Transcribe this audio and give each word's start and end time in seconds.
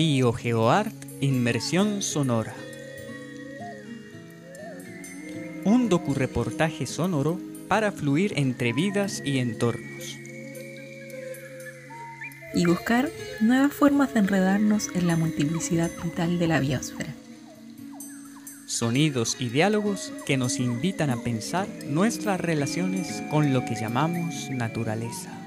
BioGeoArt 0.00 0.94
Inmersión 1.20 2.00
Sonora. 2.00 2.54
Un 5.66 5.90
docureportaje 5.90 6.86
sonoro 6.86 7.38
para 7.68 7.92
fluir 7.92 8.32
entre 8.36 8.72
vidas 8.72 9.20
y 9.22 9.40
entornos. 9.40 10.16
Y 12.54 12.64
buscar 12.64 13.10
nuevas 13.42 13.74
formas 13.74 14.14
de 14.14 14.20
enredarnos 14.20 14.88
en 14.94 15.06
la 15.06 15.16
multiplicidad 15.16 15.90
vital 16.02 16.38
de 16.38 16.48
la 16.48 16.60
biosfera. 16.60 17.14
Sonidos 18.64 19.36
y 19.38 19.50
diálogos 19.50 20.14
que 20.24 20.38
nos 20.38 20.60
invitan 20.60 21.10
a 21.10 21.22
pensar 21.22 21.68
nuestras 21.88 22.40
relaciones 22.40 23.22
con 23.30 23.52
lo 23.52 23.66
que 23.66 23.74
llamamos 23.74 24.48
naturaleza. 24.50 25.39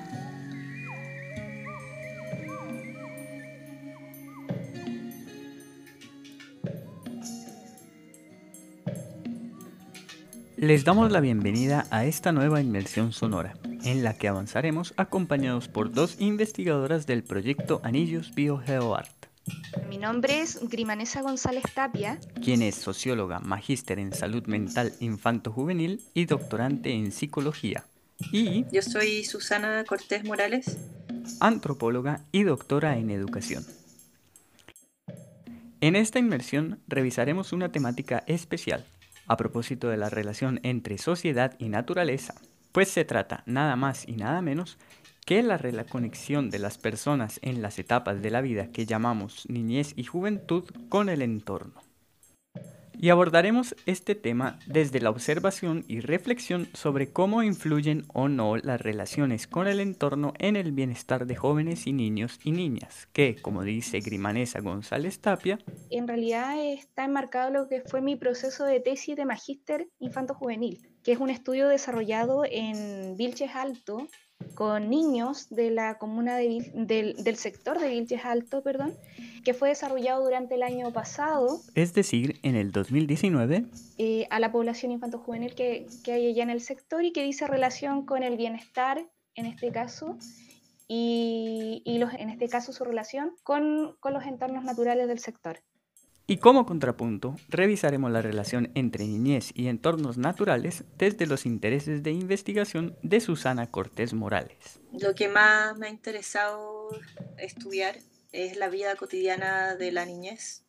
Les 10.63 10.85
damos 10.85 11.11
la 11.11 11.19
bienvenida 11.19 11.85
a 11.89 12.05
esta 12.05 12.31
nueva 12.31 12.61
inmersión 12.61 13.11
sonora, 13.11 13.57
en 13.83 14.01
la 14.01 14.13
que 14.13 14.29
avanzaremos 14.29 14.93
acompañados 14.95 15.67
por 15.67 15.91
dos 15.91 16.15
investigadoras 16.21 17.05
del 17.05 17.21
proyecto 17.21 17.81
Anillos 17.83 18.33
BioGeoArt. 18.33 19.25
Mi 19.89 19.97
nombre 19.97 20.39
es 20.39 20.61
Grimanesa 20.69 21.21
González 21.21 21.65
Tapia, 21.75 22.17
quien 22.41 22.61
es 22.61 22.75
socióloga, 22.75 23.41
magíster 23.41 23.99
en 23.99 24.13
salud 24.13 24.45
mental 24.45 24.93
infanto-juvenil 25.01 26.01
y 26.13 26.27
doctorante 26.27 26.93
en 26.93 27.11
psicología. 27.11 27.83
Y 28.31 28.63
yo 28.71 28.81
soy 28.81 29.25
Susana 29.25 29.83
Cortés 29.85 30.23
Morales, 30.23 30.77
antropóloga 31.41 32.21
y 32.31 32.43
doctora 32.43 32.97
en 32.97 33.09
educación. 33.09 33.65
En 35.81 35.97
esta 35.97 36.19
inmersión 36.19 36.79
revisaremos 36.87 37.51
una 37.51 37.69
temática 37.69 38.23
especial, 38.27 38.85
a 39.27 39.37
propósito 39.37 39.89
de 39.89 39.97
la 39.97 40.09
relación 40.09 40.59
entre 40.63 40.97
sociedad 40.97 41.55
y 41.59 41.69
naturaleza, 41.69 42.35
pues 42.71 42.89
se 42.89 43.05
trata 43.05 43.43
nada 43.45 43.75
más 43.75 44.07
y 44.07 44.13
nada 44.13 44.41
menos 44.41 44.77
que 45.25 45.41
la 45.43 45.85
conexión 45.85 46.49
de 46.49 46.59
las 46.59 46.77
personas 46.77 47.39
en 47.41 47.61
las 47.61 47.79
etapas 47.79 48.21
de 48.21 48.31
la 48.31 48.41
vida 48.41 48.71
que 48.71 48.85
llamamos 48.85 49.47
niñez 49.47 49.93
y 49.95 50.03
juventud 50.03 50.65
con 50.89 51.09
el 51.09 51.21
entorno 51.21 51.92
y 53.03 53.09
abordaremos 53.09 53.75
este 53.85 54.15
tema 54.15 54.59
desde 54.65 55.01
la 55.01 55.09
observación 55.09 55.83
y 55.89 55.99
reflexión 55.99 56.69
sobre 56.73 57.11
cómo 57.11 57.43
influyen 57.43 58.05
o 58.13 58.29
no 58.29 58.55
las 58.55 58.79
relaciones 58.79 59.45
con 59.45 59.67
el 59.67 59.81
entorno 59.81 60.31
en 60.39 60.55
el 60.55 60.71
bienestar 60.71 61.25
de 61.25 61.35
jóvenes 61.35 61.85
y 61.85 61.91
niños 61.91 62.39
y 62.45 62.51
niñas, 62.51 63.09
que, 63.11 63.35
como 63.41 63.63
dice 63.63 63.99
Grimanesa 63.99 64.61
González 64.61 65.19
Tapia, 65.19 65.59
en 65.89 66.07
realidad 66.07 66.55
está 66.63 67.03
enmarcado 67.03 67.49
lo 67.49 67.67
que 67.67 67.81
fue 67.81 67.99
mi 67.99 68.15
proceso 68.15 68.63
de 68.63 68.79
tesis 68.79 69.17
de 69.17 69.25
magíster 69.25 69.89
infanto-juvenil, 69.99 70.87
que 71.03 71.11
es 71.11 71.19
un 71.19 71.29
estudio 71.29 71.67
desarrollado 71.67 72.45
en 72.49 73.17
Vilches 73.17 73.53
Alto 73.53 74.07
con 74.55 74.89
niños 74.89 75.49
de 75.49 75.71
la 75.71 75.97
comuna 75.97 76.37
del, 76.37 77.35
sector 77.37 77.79
de 77.79 77.89
Vilches 77.89 78.25
Alto, 78.25 78.61
perdón, 78.61 78.93
que 79.43 79.53
fue 79.53 79.69
desarrollado 79.69 80.23
durante 80.23 80.55
el 80.55 80.63
año 80.63 80.91
pasado. 80.91 81.59
Es 81.75 81.93
decir, 81.93 82.39
en 82.43 82.55
el 82.55 82.71
2019. 82.71 83.65
Eh, 83.97 84.27
a 84.29 84.39
la 84.39 84.51
población 84.51 84.91
infanto-juvenil 84.91 85.55
que, 85.55 85.87
hay 86.07 86.27
allá 86.27 86.43
en 86.43 86.49
el 86.49 86.61
sector 86.61 87.03
y 87.03 87.11
que 87.11 87.23
dice 87.23 87.47
relación 87.47 88.05
con 88.05 88.23
el 88.23 88.37
bienestar, 88.37 89.05
en 89.35 89.45
este 89.45 89.71
caso, 89.71 90.17
y, 90.87 91.81
los, 91.99 92.13
en 92.13 92.29
este 92.29 92.49
caso 92.49 92.71
su 92.73 92.83
relación 92.83 93.31
con, 93.43 93.95
con 93.99 94.13
los 94.13 94.25
entornos 94.25 94.63
naturales 94.63 95.07
del 95.07 95.19
sector. 95.19 95.59
Y 96.25 96.37
como 96.37 96.65
contrapunto, 96.65 97.35
revisaremos 97.49 98.09
la 98.09 98.21
relación 98.21 98.71
entre 98.75 99.05
niñez 99.05 99.51
y 99.55 99.67
entornos 99.67 100.17
naturales 100.17 100.85
desde 100.97 101.27
los 101.27 101.45
intereses 101.45 102.01
de 102.01 102.11
investigación 102.11 102.95
de 103.03 103.19
Susana 103.19 103.69
Cortés 103.69 104.13
Morales. 104.13 104.79
Lo 104.93 105.15
que 105.15 105.27
más 105.27 105.77
me 105.77 105.87
ha 105.87 105.89
interesado 105.89 106.87
estudiar 107.37 107.97
es 108.31 108.55
la 108.55 108.69
vida 108.69 108.95
cotidiana 108.95 109.75
de 109.75 109.91
la 109.91 110.05
niñez 110.05 110.63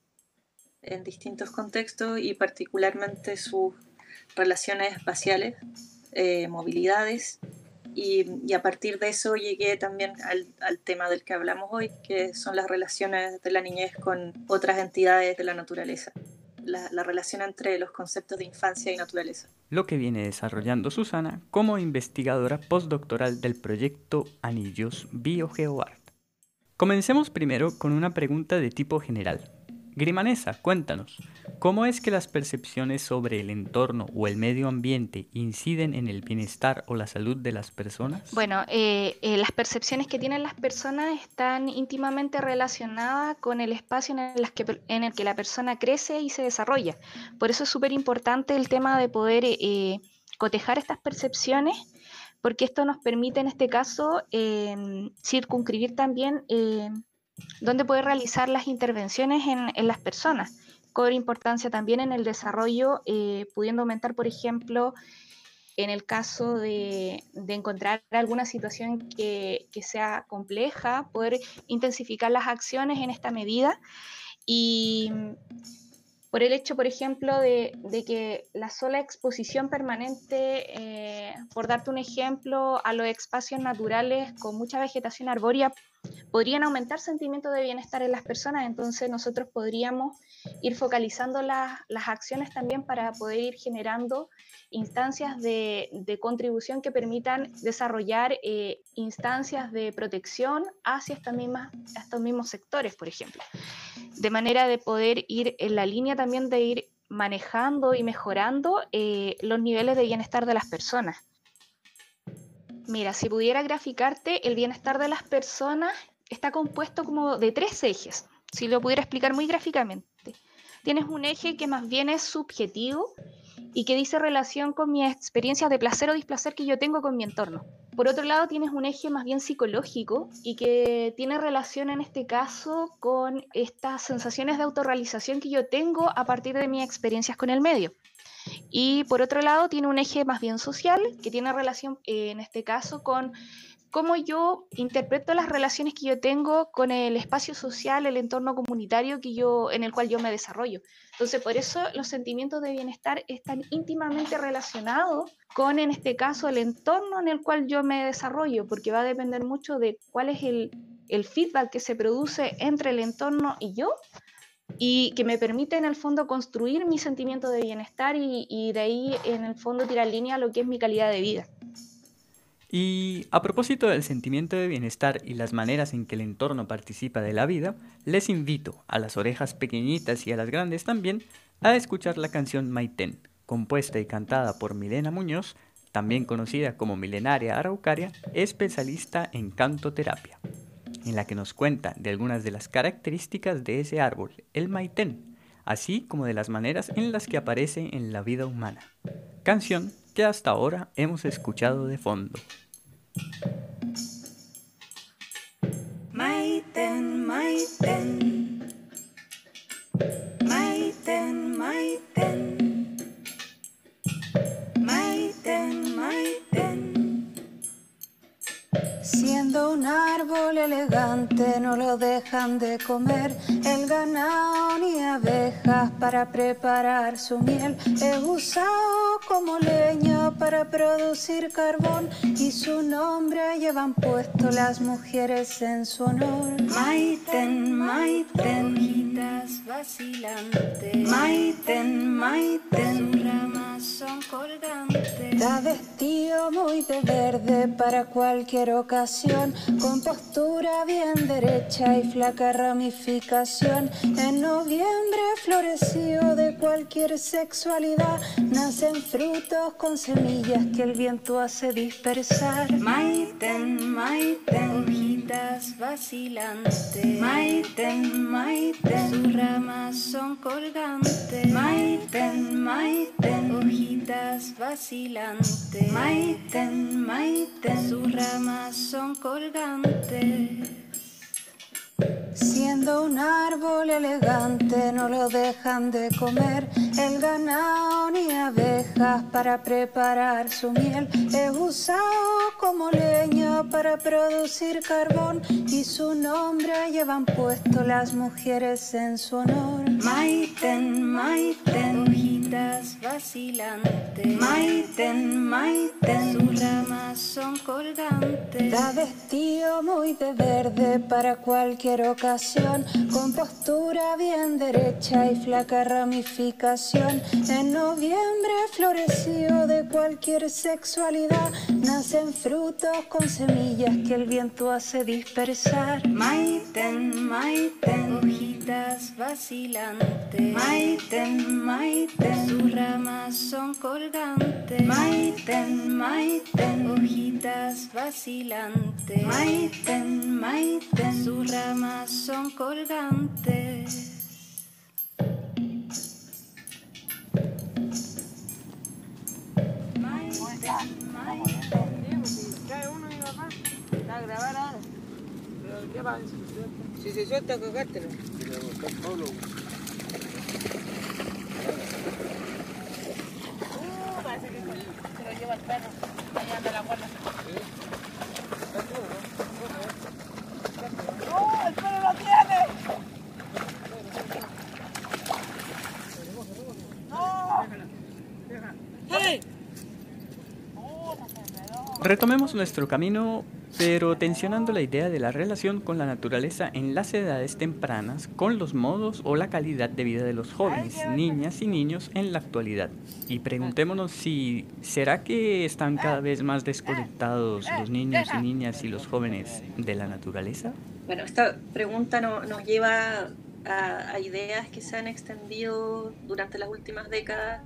en 0.82 1.04
distintos 1.04 1.50
contextos 1.50 2.19
y 2.19 2.34
particularmente 2.34 3.37
sus 3.37 3.75
relaciones 4.34 4.97
espaciales, 4.97 5.54
eh, 6.12 6.48
movilidades 6.48 7.38
y, 7.94 8.53
a 8.53 8.62
partir 8.62 8.99
de 8.99 9.09
eso 9.09 9.34
llegué 9.34 9.77
también 9.77 10.12
al, 10.22 10.78
tema 10.78 11.09
del 11.09 11.22
que 11.22 11.34
hablamos 11.34 11.69
hoy, 11.71 11.91
que 12.06 12.34
son 12.34 12.56
las 12.56 12.69
relaciones 12.69 13.41
de 13.43 13.50
la 13.50 13.60
niñez 13.60 13.94
con 13.97 14.32
otras 14.49 14.78
entidades 14.78 15.37
de 15.37 15.44
la 15.44 15.55
naturaleza. 15.55 16.12
La, 16.65 16.88
la, 16.93 17.03
relación 17.03 17.43
entre 17.43 17.78
los 17.78 17.91
conceptos 17.91 18.38
de 18.38 18.44
infancia 18.44 18.91
y 18.91 18.97
naturaleza. 18.97 19.49
Lo 19.69 19.87
que 19.87 19.99
viene 19.99 20.25
desarrollando 20.25 20.91
Susana 20.91 21.43
como 21.50 21.77
investigadora 21.78 22.59
postdoctoral 22.59 23.43
del 23.43 23.55
proyecto 23.55 24.25
Anillos 24.41 25.06
BioGeoArt. 25.12 26.11
Comencemos 26.78 27.28
primero 27.28 27.78
con 27.78 27.93
una 27.93 28.15
pregunta 28.15 28.59
de 28.59 28.71
tipo 28.71 28.99
general. 28.99 29.53
Grimanesa, 29.97 30.55
cuéntanos, 30.60 31.19
¿cómo 31.60 31.87
es 31.87 32.00
que 32.00 32.10
las 32.10 32.27
percepciones 32.27 33.00
sobre 33.03 33.38
el 33.38 33.49
entorno 33.49 34.06
o 34.12 34.27
el 34.27 34.37
medio 34.37 34.66
ambiente 34.66 35.28
inciden 35.32 35.94
en 35.94 36.09
el 36.09 36.22
bienestar 36.22 36.82
o 36.88 36.97
la 36.97 37.06
salud 37.06 37.37
de 37.37 37.53
las 37.53 37.71
personas? 37.71 38.32
Bueno, 38.32 38.65
eh, 38.66 39.16
eh, 39.22 39.37
las 39.37 39.53
percepciones 39.53 40.09
que 40.09 40.19
tienen 40.19 40.43
las 40.43 40.55
personas 40.55 41.21
están 41.22 41.69
íntimamente 41.69 42.41
relacionadas 42.41 43.37
con 43.38 43.60
el 43.60 43.71
espacio 43.71 44.16
en 44.16 44.21
el, 44.37 44.50
que, 44.50 44.81
en 44.88 45.05
el 45.05 45.12
que 45.12 45.22
la 45.22 45.37
persona 45.37 45.78
crece 45.78 46.21
y 46.21 46.28
se 46.28 46.43
desarrolla. 46.43 46.99
Por 47.38 47.50
eso 47.50 47.62
es 47.62 47.71
súper 47.71 47.93
importante 47.93 48.56
el 48.56 48.69
tema 48.69 48.99
de 48.99 49.09
poder 49.09 49.44
eh, 49.44 50.00
cotejar 50.38 50.78
estas 50.78 50.99
percepciones 50.99 51.76
porque 52.41 52.65
esto 52.65 52.84
nos 52.84 52.99
permite 52.99 53.41
en 53.41 53.47
este 53.47 53.69
caso 53.69 54.22
circunscribir 55.22 55.97
también 55.97 56.44
donde 57.60 57.84
puede 57.84 58.02
realizar 58.02 58.48
las 58.48 58.68
intervenciones 58.68 59.44
en, 59.46 59.86
las 59.86 59.98
personas. 59.98 60.58
Cobra 60.92 61.14
importancia 61.14 61.70
también 61.70 62.00
en 62.00 62.12
el 62.12 62.24
desarrollo, 62.24 63.02
eh, 63.06 63.46
pudiendo 63.54 63.82
aumentar, 63.82 64.14
por 64.14 64.26
ejemplo, 64.26 64.94
en 65.76 65.90
el 65.90 66.04
caso 66.04 66.56
de, 66.56 67.24
encontrar 67.48 68.02
alguna 68.10 68.44
situación 68.44 69.08
que, 69.08 69.66
sea 69.82 70.24
compleja, 70.28 71.08
poder 71.12 71.40
intensificar 71.66 72.30
las 72.30 72.46
acciones 72.46 73.00
en 73.00 73.10
esta 73.10 73.30
medida. 73.30 73.80
Y 74.46 75.10
por 76.30 76.42
el 76.42 76.52
hecho, 76.52 76.76
por 76.76 76.86
ejemplo, 76.86 77.40
de, 77.40 77.72
que 78.06 78.44
la 78.52 78.70
sola 78.70 79.00
exposición 79.00 79.68
permanente, 79.68 80.64
eh, 80.78 81.34
por 81.52 81.66
darte 81.66 81.90
un 81.90 81.98
ejemplo, 81.98 82.80
a 82.84 82.92
los 82.92 83.06
espacios 83.06 83.60
naturales 83.60 84.32
con 84.40 84.56
mucha 84.56 84.78
vegetación 84.78 85.28
arbórea, 85.28 85.72
podrían 86.34 86.64
aumentar 86.64 86.98
sentimientos 86.98 87.52
de 87.52 87.62
bienestar 87.62 88.02
en 88.02 88.10
las 88.10 88.22
personas, 88.22 88.66
entonces 88.66 89.08
nosotros 89.08 89.46
podríamos 89.52 90.16
ir 90.62 90.74
focalizando 90.74 91.40
las 91.42 92.08
acciones 92.08 92.52
también 92.52 92.82
para 92.82 93.12
poder 93.12 93.38
ir 93.38 93.54
generando 93.54 94.30
instancias 94.70 95.40
de, 95.40 96.18
contribución 96.20 96.82
que 96.82 96.90
permitan 96.90 97.52
desarrollar 97.62 98.36
eh, 98.42 98.80
instancias 98.96 99.70
de 99.70 99.92
protección 99.92 100.64
hacia 100.82 101.14
estas 101.14 101.34
mismas, 101.34 101.72
estos 101.96 102.20
mismos 102.20 102.48
sectores, 102.48 102.96
por 102.96 103.06
ejemplo, 103.06 103.40
de 104.16 104.30
manera 104.30 104.66
de 104.66 104.78
poder 104.78 105.24
ir 105.28 105.54
en 105.60 105.76
la 105.76 105.86
línea 105.86 106.16
también 106.16 106.50
de 106.50 106.60
ir 106.60 106.90
manejando 107.08 107.94
y 107.94 108.02
mejorando 108.02 108.82
eh, 108.90 109.37
los 109.40 109.60
niveles 109.60 109.96
de 109.96 110.02
bienestar 110.02 110.46
de 110.46 110.54
las 110.54 110.66
personas. 110.66 111.16
Mira, 112.88 113.12
si 113.12 113.28
pudiera 113.28 113.62
graficarte, 113.62 114.48
el 114.48 114.56
bienestar 114.56 114.98
de 114.98 115.06
las 115.06 115.22
personas 115.22 115.94
está 116.34 116.50
compuesto 116.50 117.04
como 117.04 117.38
de 117.38 117.52
tres 117.52 117.82
ejes, 117.82 118.26
si 118.52 118.69
lo 118.69 118.81
pudiera 118.81 119.02
explicar 119.02 119.34
muy 119.34 119.46
gráficamente. 119.46 120.34
Tienes 120.82 121.06
un 121.06 121.25
eje 121.25 121.56
que 121.56 121.66
más 121.66 121.88
bien 121.88 122.10
es 122.10 122.22
subjetivo 122.22 123.14
y 123.72 123.84
que 123.84 123.96
dice 123.96 124.19
relación 124.19 124.72
con 124.72 124.92
mi 124.92 125.04
experiencia 125.04 125.69
de 125.69 125.78
placer 125.78 126.10
o 126.10 126.14
displacer 126.14 126.54
que 126.54 126.66
yo 126.66 126.78
tengo 126.78 127.00
con 127.00 127.16
mi 127.16 127.25
entorno. 127.25 127.64
Por 127.96 128.08
otro 128.08 128.25
lado, 128.25 128.48
tienes 128.48 128.70
un 128.70 128.84
eje 128.84 129.08
más 129.10 129.25
bien 129.25 129.40
psicológico 129.40 130.28
y 130.42 130.56
que 130.56 131.14
tiene 131.16 131.38
relación 131.38 131.90
en 131.90 132.00
este 132.00 132.26
caso 132.26 132.90
con 133.00 133.46
estas 133.54 134.02
sensaciones 134.02 134.58
de 134.58 134.64
autorrealización 134.64 135.40
que 135.40 135.50
yo 135.50 135.66
tengo 135.69 136.10
a 136.14 136.25
partir 136.25 136.56
de 136.56 136.69
mis 136.69 136.84
experiencias 136.84 137.37
con 137.37 137.50
el 137.50 137.60
medio. 137.60 137.92
Y 138.70 139.04
por 139.04 139.22
otro 139.22 139.40
lado, 139.40 139.69
tiene 139.69 139.87
un 139.87 139.98
eje 139.98 140.25
más 140.25 140.40
bien 140.40 140.58
social 140.58 141.00
que 141.22 141.30
tiene 141.30 141.52
relación 141.52 141.98
eh, 142.04 142.30
en 142.30 142.40
este 142.40 142.62
caso 142.62 143.02
con 143.02 143.32
cómo 143.94 144.17
yo 144.17 144.67
interpreto 144.73 145.35
las 145.35 145.49
relaciones 145.49 145.94
que 145.94 146.06
yo 146.06 146.19
tengo 146.19 146.73
con 146.73 146.91
el 146.91 147.17
espacio 147.17 147.55
social, 147.55 148.06
el 148.06 148.17
entorno 148.17 148.56
comunitario 148.56 149.20
que 149.20 149.35
yo, 149.35 149.70
en 149.70 149.85
el 149.85 149.93
cual 149.93 150.08
yo 150.08 150.19
me 150.19 150.32
desarrollo. 150.32 150.81
Entonces, 151.12 151.41
por 151.41 151.56
eso 151.56 151.81
los 151.94 152.08
sentimientos 152.08 152.61
de 152.61 152.73
bienestar 152.73 153.25
están 153.29 153.62
íntimamente 153.70 154.37
relacionados 154.37 155.31
con, 155.55 155.79
en 155.79 155.93
este 155.93 156.17
caso, 156.17 156.49
el 156.49 156.58
entorno 156.58 157.20
en 157.20 157.29
el 157.29 157.41
cual 157.41 157.69
yo 157.69 157.85
me 157.85 158.05
desarrollo, 158.05 158.67
porque 158.67 158.91
va 158.91 159.02
a 159.02 159.05
depender 159.05 159.44
mucho 159.44 159.79
de 159.79 159.97
cuál 160.11 160.29
es 160.29 160.43
el 160.43 160.73
el 161.08 161.25
feedback 161.25 161.70
que 161.70 161.81
se 161.81 161.94
produce 161.94 162.56
entre 162.58 162.90
el 162.90 162.99
entorno 162.99 163.56
y 163.61 163.75
yo 163.75 163.94
y 164.79 165.12
que 165.14 165.23
me 165.23 165.38
permite 165.38 165.76
en 165.76 165.85
el 165.85 165.94
fondo 165.94 166.26
construir 166.26 166.87
mi 166.87 166.99
sentimiento 166.99 167.50
de 167.50 167.61
bienestar 167.61 168.17
y, 168.17 168.47
y 168.49 168.73
de 168.73 168.81
ahí 168.81 169.14
en 169.25 169.44
el 169.44 169.55
fondo 169.55 169.87
tirar 169.87 170.06
línea 170.06 170.37
a 170.37 170.38
lo 170.38 170.50
que 170.50 170.61
es 170.61 170.67
mi 170.67 170.79
calidad 170.79 171.12
de 171.12 171.20
vida. 171.20 171.47
Y 172.70 173.26
a 173.31 173.43
propósito 173.43 173.88
del 173.88 174.02
sentimiento 174.02 174.56
de 174.56 174.69
bienestar 174.69 175.20
y 175.25 175.34
las 175.34 175.52
maneras 175.52 175.94
en 175.94 176.06
que 176.06 176.14
el 176.14 176.22
entorno 176.22 176.66
participa 176.66 177.20
de 177.20 177.32
la 177.32 177.46
vida, 177.46 177.76
les 178.05 178.28
invito 178.28 178.84
a 178.88 178.99
las 178.99 179.16
orejas 179.16 179.55
pequeñitas 179.55 180.26
y 180.26 180.32
a 180.32 180.37
las 180.37 180.50
grandes 180.50 180.84
también 180.84 181.22
a 181.61 181.76
escuchar 181.76 182.19
la 182.19 182.28
canción 182.28 182.70
Maiten, 182.70 183.20
compuesta 183.46 183.99
y 184.00 184.06
cantada 184.06 184.58
por 184.58 184.75
Milena 184.75 185.11
Muñoz, 185.11 185.56
también 185.93 186.25
conocida 186.25 186.76
como 186.76 186.96
Milenaria 186.96 187.56
Araucaria, 187.56 188.11
especialista 188.32 189.31
en 189.32 189.50
cantoterapia, 189.50 190.40
en 191.06 191.14
la 191.14 191.26
que 191.26 191.37
nos 191.37 191.55
cuenta 191.55 191.94
de 191.96 192.11
algunas 192.11 192.43
de 192.43 192.50
las 192.50 192.69
características 192.69 193.62
de 193.62 193.81
ese 193.81 194.00
árbol, 194.00 194.32
el 194.55 194.69
Maiten, 194.69 195.37
así 195.64 196.02
como 196.02 196.26
de 196.26 196.34
las 196.34 196.49
maneras 196.49 196.90
en 196.96 197.12
las 197.12 197.26
que 197.26 197.37
aparece 197.37 197.90
en 197.93 198.12
la 198.12 198.22
vida 198.22 198.46
humana. 198.46 198.81
Canción 199.44 199.93
que 200.14 200.25
hasta 200.25 200.50
ahora 200.50 200.90
hemos 200.96 201.25
escuchado 201.25 201.87
de 201.87 201.99
fondo. 201.99 202.38
Un 219.84 219.90
árbol 219.90 220.56
elegante, 220.56 221.60
no 221.60 221.76
lo 221.76 221.98
dejan 221.98 222.58
de 222.58 222.78
comer 222.78 223.36
el 223.48 223.86
ganado 223.86 224.78
ni 224.78 225.02
abejas 225.02 225.90
para 226.00 226.32
preparar 226.32 227.19
su 227.19 227.38
miel. 227.38 227.76
He 228.00 228.19
usado 228.19 229.20
como 229.28 229.58
leña 229.58 230.31
para 230.38 230.70
producir 230.70 231.52
carbón 231.52 232.08
y 232.22 232.50
su 232.50 232.82
nombre 232.82 233.58
llevan 233.58 233.92
puesto 233.92 234.50
las 234.50 234.81
mujeres 234.81 235.60
en 235.60 235.84
su 235.84 236.04
honor. 236.04 236.62
Maiten, 236.62 237.75
maiten, 237.75 238.76
hojitas 238.76 239.66
vacilantes. 239.66 241.08
Maiten, 241.08 242.08
maiten, 242.16 243.12
sus 243.12 243.25
ramas 243.25 243.82
son 243.82 244.20
colgantes. 244.30 245.40
Vestido 246.04 246.50
muy 246.50 246.82
de 246.82 247.00
verde 247.00 247.68
para 247.68 248.04
cualquier 248.04 248.74
ocasión, 248.74 249.54
con 249.80 250.02
postura 250.02 250.84
bien 250.84 251.26
derecha 251.26 251.96
y 251.98 252.10
flaca 252.10 252.52
ramificación. 252.52 253.90
En 254.02 254.40
noviembre 254.42 255.22
floreció 255.42 256.34
de 256.36 256.56
cualquier 256.56 257.18
sexualidad, 257.18 258.20
nacen 258.42 258.96
frutos 258.96 259.74
con 259.78 259.96
semillas 259.96 260.66
que 260.76 260.82
el 260.82 260.92
viento 260.92 261.40
hace 261.40 261.72
dispersar. 261.72 262.70
Maiten, 262.78 263.90
maiten, 263.90 264.82
hojitas 264.82 265.78
vacilantes. 265.78 267.20
Maiten, 267.20 268.30
maiten, 268.30 269.10
sus 269.10 269.32
ramas 269.32 269.98
son 269.98 270.36
colgantes. 270.36 271.50
Maiten, 271.50 272.62
maiten, 272.62 273.56
hojitas 273.56 274.58
vacilantes. 274.58 275.94
Maiten, 275.94 277.06
maiten, 277.06 277.88
sus 277.88 278.12
ramas 278.12 278.75
son 278.75 279.14
colgantes. 279.14 280.69
Siendo 282.35 283.05
un 283.05 283.17
árbol 283.17 283.91
elegante, 283.91 284.91
no 284.93 285.08
lo 285.08 285.29
dejan 285.29 285.93
de 285.93 286.11
comer 286.19 286.69
el 286.99 287.20
ganado 287.20 288.11
ni 288.11 288.29
abejas 288.32 289.23
para 289.31 289.62
preparar 289.62 290.50
su 290.50 290.73
miel. 290.73 291.08
He 291.32 291.49
usado 291.52 292.02
como 292.58 292.90
leña 292.90 293.62
para 293.70 293.97
producir 293.97 294.81
carbón 294.82 295.43
y 295.49 295.85
su 295.85 296.17
nombre 296.17 296.90
llevan 296.90 297.25
puesto 297.25 297.85
las 297.85 298.14
mujeres 298.14 298.94
en 298.94 299.17
su 299.17 299.37
honor. 299.37 299.88
Maiten, 300.02 301.05
maiten, 301.05 302.05
hojitas 302.54 302.96
vacilantes. 303.02 304.26
Maiten, 304.26 305.44
maiten, 305.44 306.32
sus 306.32 306.60
ramas 306.60 307.18
son 307.18 307.58
colgantes. 307.58 308.62
Está 308.62 308.92
vestido 308.92 309.82
muy 309.82 310.14
de 310.14 310.32
verde 310.32 311.00
para 311.00 311.36
cualquier 311.36 312.08
ocasión, 312.08 312.84
con 313.12 313.32
postura 313.32 314.16
bien 314.16 314.58
derecha 314.58 315.30
y 315.30 315.36
flaca 315.36 315.84
ramificación. 315.84 317.22
En 317.48 317.72
noviembre 317.72 318.52
floreció 318.72 319.66
de 319.66 319.88
cualquier 319.88 320.48
sexualidad, 320.50 321.50
nacen 321.70 322.32
frutos 322.32 322.96
con 323.08 323.28
semillas 323.28 323.96
que 324.06 324.14
el 324.14 324.26
viento 324.26 324.70
hace 324.70 325.04
dispersar. 325.04 326.06
Maiten, 326.08 327.28
maiten, 327.28 328.16
hojitas 328.16 329.16
vacilantes. 329.16 330.40
Maiten, 330.40 331.64
maiten, 331.64 332.44
sus 332.46 332.73
ramas 332.73 333.37
son 333.37 333.75
colgantes. 333.75 334.87
Maiten, 334.87 335.96
maiten, 335.96 336.91
hojitas 336.91 337.88
vacilantes. 337.93 339.26
Maiten, 339.26 340.41
maiten, 340.41 341.25
sus 341.25 341.50
ramas 341.50 342.11
son 342.11 342.50
colgantes. 342.50 344.11
Maiten, 350.00 351.12
maiten. 351.12 352.23
Trae 352.67 352.88
uno 352.88 353.06
mi 353.08 353.17
papá. 353.17 353.49
Va 354.08 354.17
a 354.17 354.20
grabar 354.23 354.56
ahora. 354.56 354.79
¿Pero 355.62 355.93
qué 355.93 356.02
va? 356.02 356.19
Si 357.02 357.11
se 357.11 357.26
suelta, 357.26 357.58
cagártelo. 357.58 358.08
Uh, 363.76 364.23
parece 364.23 364.49
que 364.49 364.61
se 364.61 364.66
lo 364.66 365.33
lleva 365.38 365.54
el 365.54 365.61
perro. 365.61 365.88
Allá 366.35 366.57
anda 366.57 366.71
la 366.73 366.83
guarda. 366.83 367.07
¡No! 371.28 371.38
¡El 371.68 371.75
perro 371.75 372.00
lo 372.00 372.12
tiene! 372.18 372.59
¡No! 379.09 379.18
¡Hey! 379.21 379.40
Retomemos 382.18 382.54
nuestro 382.54 382.87
camino, 382.87 383.44
pero 383.76 384.16
tensionando 384.16 384.73
la 384.73 384.80
idea 384.80 385.11
de 385.11 385.18
la 385.18 385.33
relación 385.33 385.80
con 385.80 385.99
la 385.99 386.06
naturaleza 386.06 386.71
en 386.73 386.94
las 386.94 387.12
edades 387.12 387.56
tempranas, 387.56 388.28
con 388.37 388.56
los 388.56 388.73
modos 388.73 389.21
o 389.25 389.35
la 389.35 389.50
calidad 389.50 389.90
de 389.90 390.04
vida 390.04 390.23
de 390.23 390.33
los 390.33 390.52
jóvenes, 390.52 390.97
niñas 391.16 391.61
y 391.61 391.66
niños 391.66 392.12
en 392.14 392.33
la 392.33 392.38
actualidad. 392.38 392.90
Y 393.26 393.40
preguntémonos 393.40 394.12
si 394.12 394.64
será 394.80 395.25
que 395.25 395.64
están 395.64 395.97
cada 395.97 396.21
vez 396.21 396.44
más 396.44 396.62
desconectados 396.64 397.66
los 397.80 397.90
niños 397.90 398.28
y 398.33 398.42
niñas 398.42 398.85
y 398.85 398.88
los 398.90 399.09
jóvenes 399.09 399.64
de 399.76 399.97
la 399.97 400.06
naturaleza. 400.06 400.73
Bueno, 401.06 401.25
esta 401.25 401.56
pregunta 401.73 402.21
no- 402.21 402.44
nos 402.44 402.62
lleva 402.64 403.30
a, 403.66 404.11
a 404.12 404.21
ideas 404.21 404.68
que 404.68 404.80
se 404.80 404.97
han 404.97 405.09
extendido 405.09 406.12
durante 406.28 406.59
las 406.59 406.68
últimas 406.68 407.11
décadas, 407.11 407.62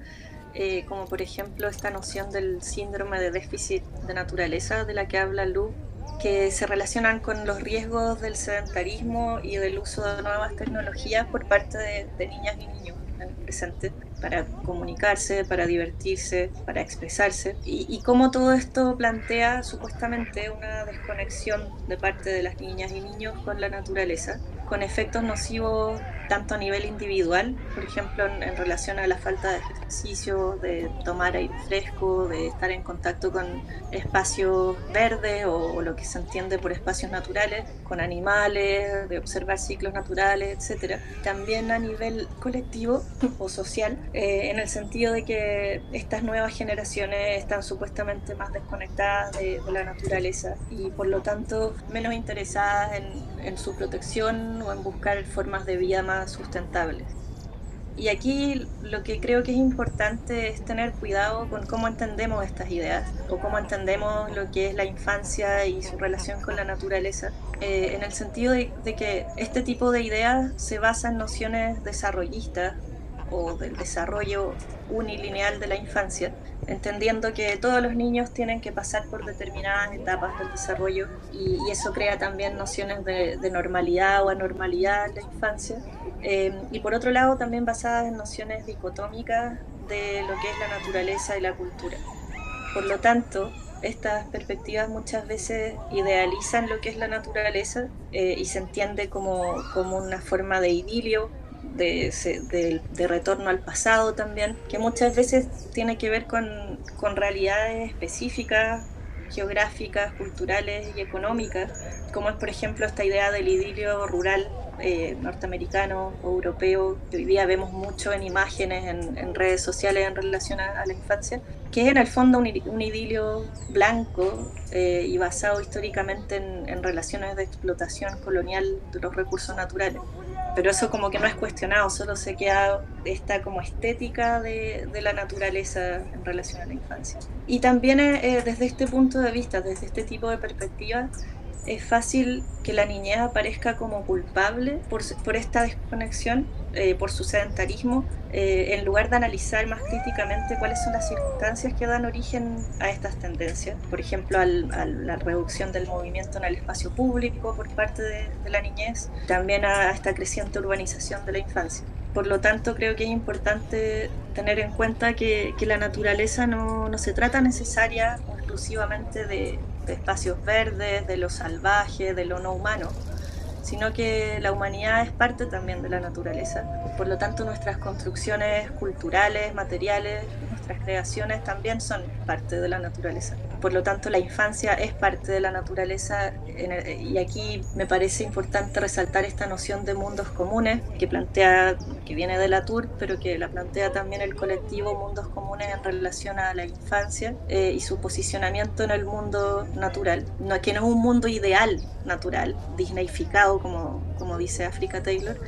eh, 0.61 0.85
como 0.89 1.07
por 1.07 1.23
ejemplo 1.23 1.69
esta 1.69 1.89
noción 1.91 2.31
del 2.31 2.61
síndrome 2.63 3.21
de 3.21 3.31
déficit 3.31 3.85
de 4.09 4.13
naturaleza 4.13 4.85
de 4.85 4.93
la 4.93 5.07
que 5.07 5.17
habla 5.17 5.47
Lu, 5.47 5.73
que 6.21 6.51
se 6.51 6.67
relacionan 6.67 7.21
con 7.21 7.47
los 7.47 7.63
riesgos 7.63 8.21
del 8.21 8.35
sedentarismo 8.35 9.39
y 9.41 9.57
del 9.57 9.79
uso 9.79 10.05
de 10.05 10.21
nuevas 10.21 10.57
tecnologías 10.57 11.29
por 11.29 11.47
parte 11.47 11.79
de, 11.79 12.09
de 12.19 12.27
niñas 12.27 12.57
y 12.59 12.67
niños 12.67 12.97
en 13.21 13.29
el 13.29 13.35
presente 13.37 13.93
para 14.21 14.47
comunicarse, 14.65 15.45
para 15.45 15.65
divertirse, 15.65 16.51
para 16.67 16.81
expresarse, 16.81 17.57
y, 17.65 17.87
y 17.89 18.03
cómo 18.03 18.33
todo 18.33 18.53
esto 18.53 18.97
plantea 18.97 19.63
supuestamente 19.63 20.51
una 20.51 20.85
desconexión 20.87 21.69
de 21.87 21.97
parte 21.97 22.31
de 22.31 22.43
las 22.43 22.61
niñas 22.61 22.91
y 22.91 23.01
niños 23.01 23.39
con 23.45 23.61
la 23.61 23.69
naturaleza, 23.69 24.41
con 24.69 24.83
efectos 24.83 25.23
nocivos 25.23 26.01
tanto 26.29 26.55
a 26.55 26.59
nivel 26.59 26.85
individual, 26.85 27.57
por 27.75 27.85
ejemplo, 27.85 28.27
en, 28.27 28.57
relación 28.57 28.99
a 28.99 29.07
la 29.07 29.17
falta 29.17 29.51
de 29.51 29.59
ejercicio, 29.59 30.59
de 30.61 30.91
tomar 31.05 31.35
aire 31.37 31.55
fresco, 31.67 32.29
de 32.29 32.49
estar 32.49 32.71
en 32.71 32.83
contacto 32.83 33.33
con 33.33 33.47
espacios 33.91 34.77
verdes 34.93 35.47
o, 35.47 35.81
lo 35.81 35.97
que 35.97 36.05
se 36.05 36.19
entiende 36.19 36.59
por 36.59 36.73
espacios 36.73 37.11
naturales, 37.11 37.65
con 37.85 38.01
animales, 38.01 39.09
de 39.09 39.19
observar 39.19 39.59
ciclos 39.59 39.95
naturales, 39.95 40.71
etc. 40.71 41.01
También 41.25 41.71
a 41.71 41.79
nivel 41.79 42.29
colectivo 42.41 43.03
o 43.39 43.49
social, 43.49 43.97
eh, 44.13 44.51
en 44.51 44.59
el 44.59 44.69
sentido 44.69 45.13
de 45.13 45.25
que 45.25 45.83
estas 45.93 46.23
nuevas 46.23 46.55
generaciones 46.55 47.39
están 47.39 47.63
supuestamente 47.63 48.35
más 48.35 48.53
desconectadas 48.53 49.33
de, 49.39 49.59
la 49.69 49.85
naturaleza 49.85 50.57
y 50.71 50.91
por 50.91 51.07
lo 51.07 51.21
tanto 51.21 51.75
menos 51.93 52.15
interesadas 52.15 52.97
en, 52.97 53.47
en 53.47 53.59
su 53.59 53.77
protección 53.77 54.58
o 54.63 54.73
en 54.73 54.83
buscar 54.83 55.25
formas 55.25 55.67
de 55.67 55.77
vida 55.77 56.03
más 56.03 56.33
sustentables. 56.33 57.07
Y 57.99 58.09
aquí 58.09 58.65
lo 58.83 59.03
que 59.03 59.19
creo 59.19 59.43
que 59.43 59.51
es 59.51 59.57
importante 59.57 60.51
es 60.51 60.65
tener 60.65 60.93
cuidado 60.93 61.49
con 61.51 61.67
cómo 61.67 61.89
entendemos 61.89 62.45
estas 62.45 62.71
ideas 62.71 63.11
o 63.29 63.39
cómo 63.39 63.59
entendemos 63.59 64.35
lo 64.37 64.53
que 64.53 64.69
es 64.69 64.75
la 64.75 64.85
infancia 64.85 65.67
y 65.67 65.83
su 65.83 65.99
relación 65.99 66.41
con 66.41 66.55
la 66.55 66.65
naturaleza, 66.65 67.33
eh, 67.61 67.95
en 67.97 68.05
el 68.05 68.13
sentido 68.13 68.53
de, 68.53 68.71
que 68.97 69.27
este 69.37 69.63
tipo 69.63 69.91
de 69.91 70.03
ideas 70.03 70.53
se 70.57 70.79
basa 70.79 71.09
en 71.09 71.19
nociones 71.19 71.83
desarrollistas 71.83 72.75
o 73.31 73.55
del 73.55 73.77
desarrollo 73.77 74.55
unilineal 74.91 75.61
de 75.61 75.67
la 75.67 75.77
infancia, 75.77 76.33
entendiendo 76.67 77.33
que 77.33 77.57
todos 77.57 77.83
los 77.83 77.95
niños 77.95 78.33
tienen 78.33 78.61
que 78.61 78.73
pasar 78.73 79.07
por 79.07 79.25
determinadas 79.25 79.93
etapas 79.95 80.39
del 80.39 80.51
desarrollo 80.51 81.09
y, 81.33 81.59
eso 81.71 81.93
crea 81.93 82.19
también 82.19 82.57
nociones 82.57 83.05
de, 83.05 83.51
normalidad 83.51 84.25
o 84.25 84.31
anormalidad 84.31 85.07
en 85.07 85.15
la 85.17 85.23
infancia. 85.23 85.77
Eh, 86.23 86.53
y 86.73 86.81
por 86.81 86.95
otro 86.95 87.11
lado 87.11 87.37
también 87.37 87.65
basadas 87.65 88.07
en 88.07 88.17
nociones 88.17 88.67
dicotómicas 88.67 89.59
de 89.89 90.23
lo 90.23 90.35
que 90.41 90.51
es 90.51 90.59
la 90.59 90.79
naturaleza 90.79 91.37
y 91.37 91.41
la 91.41 91.55
cultura. 91.55 91.97
Por 92.75 92.85
lo 92.85 92.99
tanto, 92.99 93.53
estas 93.83 94.27
perspectivas 94.29 94.89
muchas 94.89 95.27
veces 95.27 95.75
idealizan 95.93 96.69
lo 96.69 96.81
que 96.81 96.89
es 96.89 96.97
la 96.97 97.09
naturaleza 97.09 97.89
eh, 98.13 98.35
y 98.37 98.45
se 98.47 98.59
entiende 98.59 99.09
como, 99.09 99.55
como 99.75 99.99
una 99.99 100.21
forma 100.21 100.61
de 100.61 100.71
idilio 100.71 101.31
de, 101.77 102.81
retorno 103.09 103.51
al 103.51 103.61
pasado 103.61 104.15
también, 104.15 104.57
que 104.69 104.79
muchas 104.79 105.15
veces 105.15 105.47
tiene 105.73 105.99
que 105.99 106.11
ver 106.11 106.27
con, 106.27 106.79
realidades 107.15 107.91
específicas, 107.91 108.85
geográficas, 109.31 110.13
culturales 110.15 110.89
y 110.97 111.01
económicas, 111.01 111.71
como 112.13 112.31
es 112.31 112.37
por 112.37 112.49
ejemplo 112.49 112.87
esta 112.87 113.05
idea 113.05 113.31
del 113.31 113.49
idilio 113.49 114.07
rural 114.07 114.49
eh, 114.81 115.17
norteamericano 115.21 116.13
o 116.23 116.31
europeo, 116.31 116.99
que 117.11 117.19
hoy 117.19 117.25
día 117.25 117.45
vemos 117.45 117.73
mucho 117.73 118.13
en 118.13 118.23
imágenes, 118.23 118.85
en, 118.87 119.35
redes 119.35 119.63
sociales 119.63 120.07
en 120.07 120.15
relación 120.15 120.61
a, 120.61 120.87
la 120.87 120.93
infancia, 120.93 121.41
que 121.73 121.83
es 121.83 121.89
en 121.89 121.99
el 121.99 122.07
fondo 122.07 122.39
un, 122.39 122.47
idilio 122.47 123.45
blanco 123.71 124.51
eh, 124.71 125.05
y 125.07 125.19
basado 125.19 125.61
históricamente 125.61 126.37
en, 126.37 126.69
en 126.69 126.83
relaciones 126.83 127.37
de 127.37 127.43
explotación 127.43 128.19
colonial 128.21 128.65
de 128.93 129.01
los 129.01 129.15
recursos 129.15 129.55
naturales 129.55 130.01
pero 130.55 130.71
eso 130.71 130.91
como 130.91 131.11
que 131.11 131.19
no 131.19 131.27
es 131.27 131.35
cuestionado, 131.35 131.91
solo 131.91 132.17
se 132.17 132.37
queda 132.37 132.85
esta 133.05 133.43
como 133.43 133.61
estética 133.61 134.41
de, 134.41 134.89
la 135.01 135.13
naturaleza 135.13 135.97
en 135.97 136.25
relación 136.25 136.63
a 136.63 136.67
la 136.67 136.75
infancia. 136.75 137.21
Y 137.47 137.61
también 137.61 138.01
eh, 138.01 138.43
desde 138.45 138.67
este 138.67 138.87
punto 138.87 139.21
de 139.21 139.31
vista, 139.31 139.61
desde 139.61 139.87
este 139.87 140.03
tipo 140.03 140.29
de 140.29 140.39
perspectiva, 140.39 141.09
es 141.67 141.85
fácil 141.85 142.43
que 142.63 142.73
la 142.73 142.87
niñez 142.87 143.19
aparezca 143.19 143.77
como 143.77 144.05
culpable 144.07 144.81
por, 144.89 145.03
por 145.23 145.37
esta 145.37 145.63
desconexión, 145.63 146.47
eh, 146.75 146.95
por 146.95 147.11
su 147.11 147.25
sedentarismo, 147.25 148.05
eh, 148.33 148.75
en 148.75 148.85
lugar 148.85 149.09
de 149.09 149.17
analizar 149.17 149.67
más 149.67 149.81
críticamente 149.83 150.57
cuáles 150.59 150.83
son 150.85 150.93
las 150.93 151.09
circunstancias 151.09 151.73
que 151.73 151.87
dan 151.87 152.05
origen 152.05 152.59
a 152.79 152.91
estas 152.91 153.17
tendencias. 153.17 153.77
Por 153.89 154.01
ejemplo, 154.01 154.39
a 154.39 154.45
la 154.45 155.17
reducción 155.17 155.73
del 155.73 155.87
movimiento 155.87 156.39
en 156.39 156.45
el 156.45 156.57
espacio 156.57 156.91
público 156.91 157.55
por 157.55 157.69
parte 157.71 158.03
de, 158.03 158.29
la 158.51 158.61
niñez, 158.61 159.11
también 159.27 159.65
a 159.65 159.91
esta 159.91 160.15
creciente 160.15 160.59
urbanización 160.59 161.25
de 161.25 161.33
la 161.33 161.39
infancia. 161.39 161.85
Por 162.13 162.27
lo 162.27 162.41
tanto, 162.41 162.75
creo 162.75 162.97
que 162.97 163.05
es 163.05 163.11
importante 163.11 164.11
tener 164.35 164.59
en 164.59 164.73
cuenta 164.73 165.15
que, 165.15 165.55
que 165.59 165.67
la 165.67 165.79
naturaleza 165.79 166.47
no, 166.47 166.89
no 166.89 166.99
se 166.99 167.13
trata 167.13 167.41
necesaria 167.41 168.19
exclusivamente 168.37 169.27
de, 169.27 169.59
de 169.87 169.93
espacios 169.95 170.43
verdes, 170.45 171.07
de 171.07 171.17
lo 171.17 171.31
salvaje, 171.31 172.15
de 172.15 172.25
lo 172.25 172.39
no 172.39 172.53
humano, 172.53 172.91
sino 173.69 173.93
que 173.93 174.39
la 174.41 174.51
humanidad 174.51 175.03
es 175.03 175.13
parte 175.13 175.45
también 175.45 175.83
de 175.83 175.91
la 175.91 176.01
naturaleza. 176.01 176.65
Por 176.97 177.07
lo 177.07 177.19
tanto, 177.19 177.45
nuestras 177.45 177.77
construcciones 177.77 178.71
culturales, 178.71 179.53
materiales, 179.53 180.25
nuestras 180.49 180.81
creaciones 180.81 181.45
también 181.45 181.83
son 181.83 182.03
parte 182.25 182.59
de 182.63 182.67
la 182.67 182.79
naturaleza. 182.79 183.37
Por 183.61 183.75
lo 183.75 183.83
tanto, 183.83 184.09
la 184.09 184.19
infancia 184.19 184.73
es 184.73 184.95
parte 184.95 185.33
de 185.33 185.41
la 185.41 185.51
naturaleza 185.51 186.33
y 187.01 187.19
aquí 187.19 187.63
me 187.75 187.87
parece 187.87 188.25
importante 188.25 188.81
resaltar 188.81 189.25
esta 189.25 189.47
noción 189.47 189.85
de 189.85 189.95
mundos 189.95 190.29
comunes 190.29 190.83
que 190.99 191.07
plantea, 191.07 191.77
que 192.05 192.15
viene 192.15 192.39
de 192.39 192.49
la 192.49 192.65
TUR, 192.65 192.89
pero 192.99 193.19
que 193.19 193.39
la 193.39 193.49
plantea 193.49 193.93
también 193.93 194.23
el 194.23 194.35
colectivo 194.35 194.95
Mundos 194.95 195.29
Comunes 195.29 195.69
en 195.75 195.83
relación 195.85 196.39
a 196.39 196.55
la 196.55 196.65
infancia 196.65 197.35
eh, 197.49 197.73
y 197.75 197.81
su 197.81 197.99
posicionamiento 197.99 198.83
en 198.83 198.91
el 198.91 199.05
mundo 199.05 199.67
natural, 199.75 200.25
no, 200.39 200.61
que 200.61 200.73
no 200.73 200.81
es 200.81 200.95
un 200.95 201.01
mundo 201.03 201.29
ideal 201.29 201.81
natural, 202.05 202.57
disneyficado 202.77 203.61
como, 203.61 204.03
como 204.19 204.39
dice 204.39 204.65
Africa 204.65 205.03
Taylor, 205.03 205.39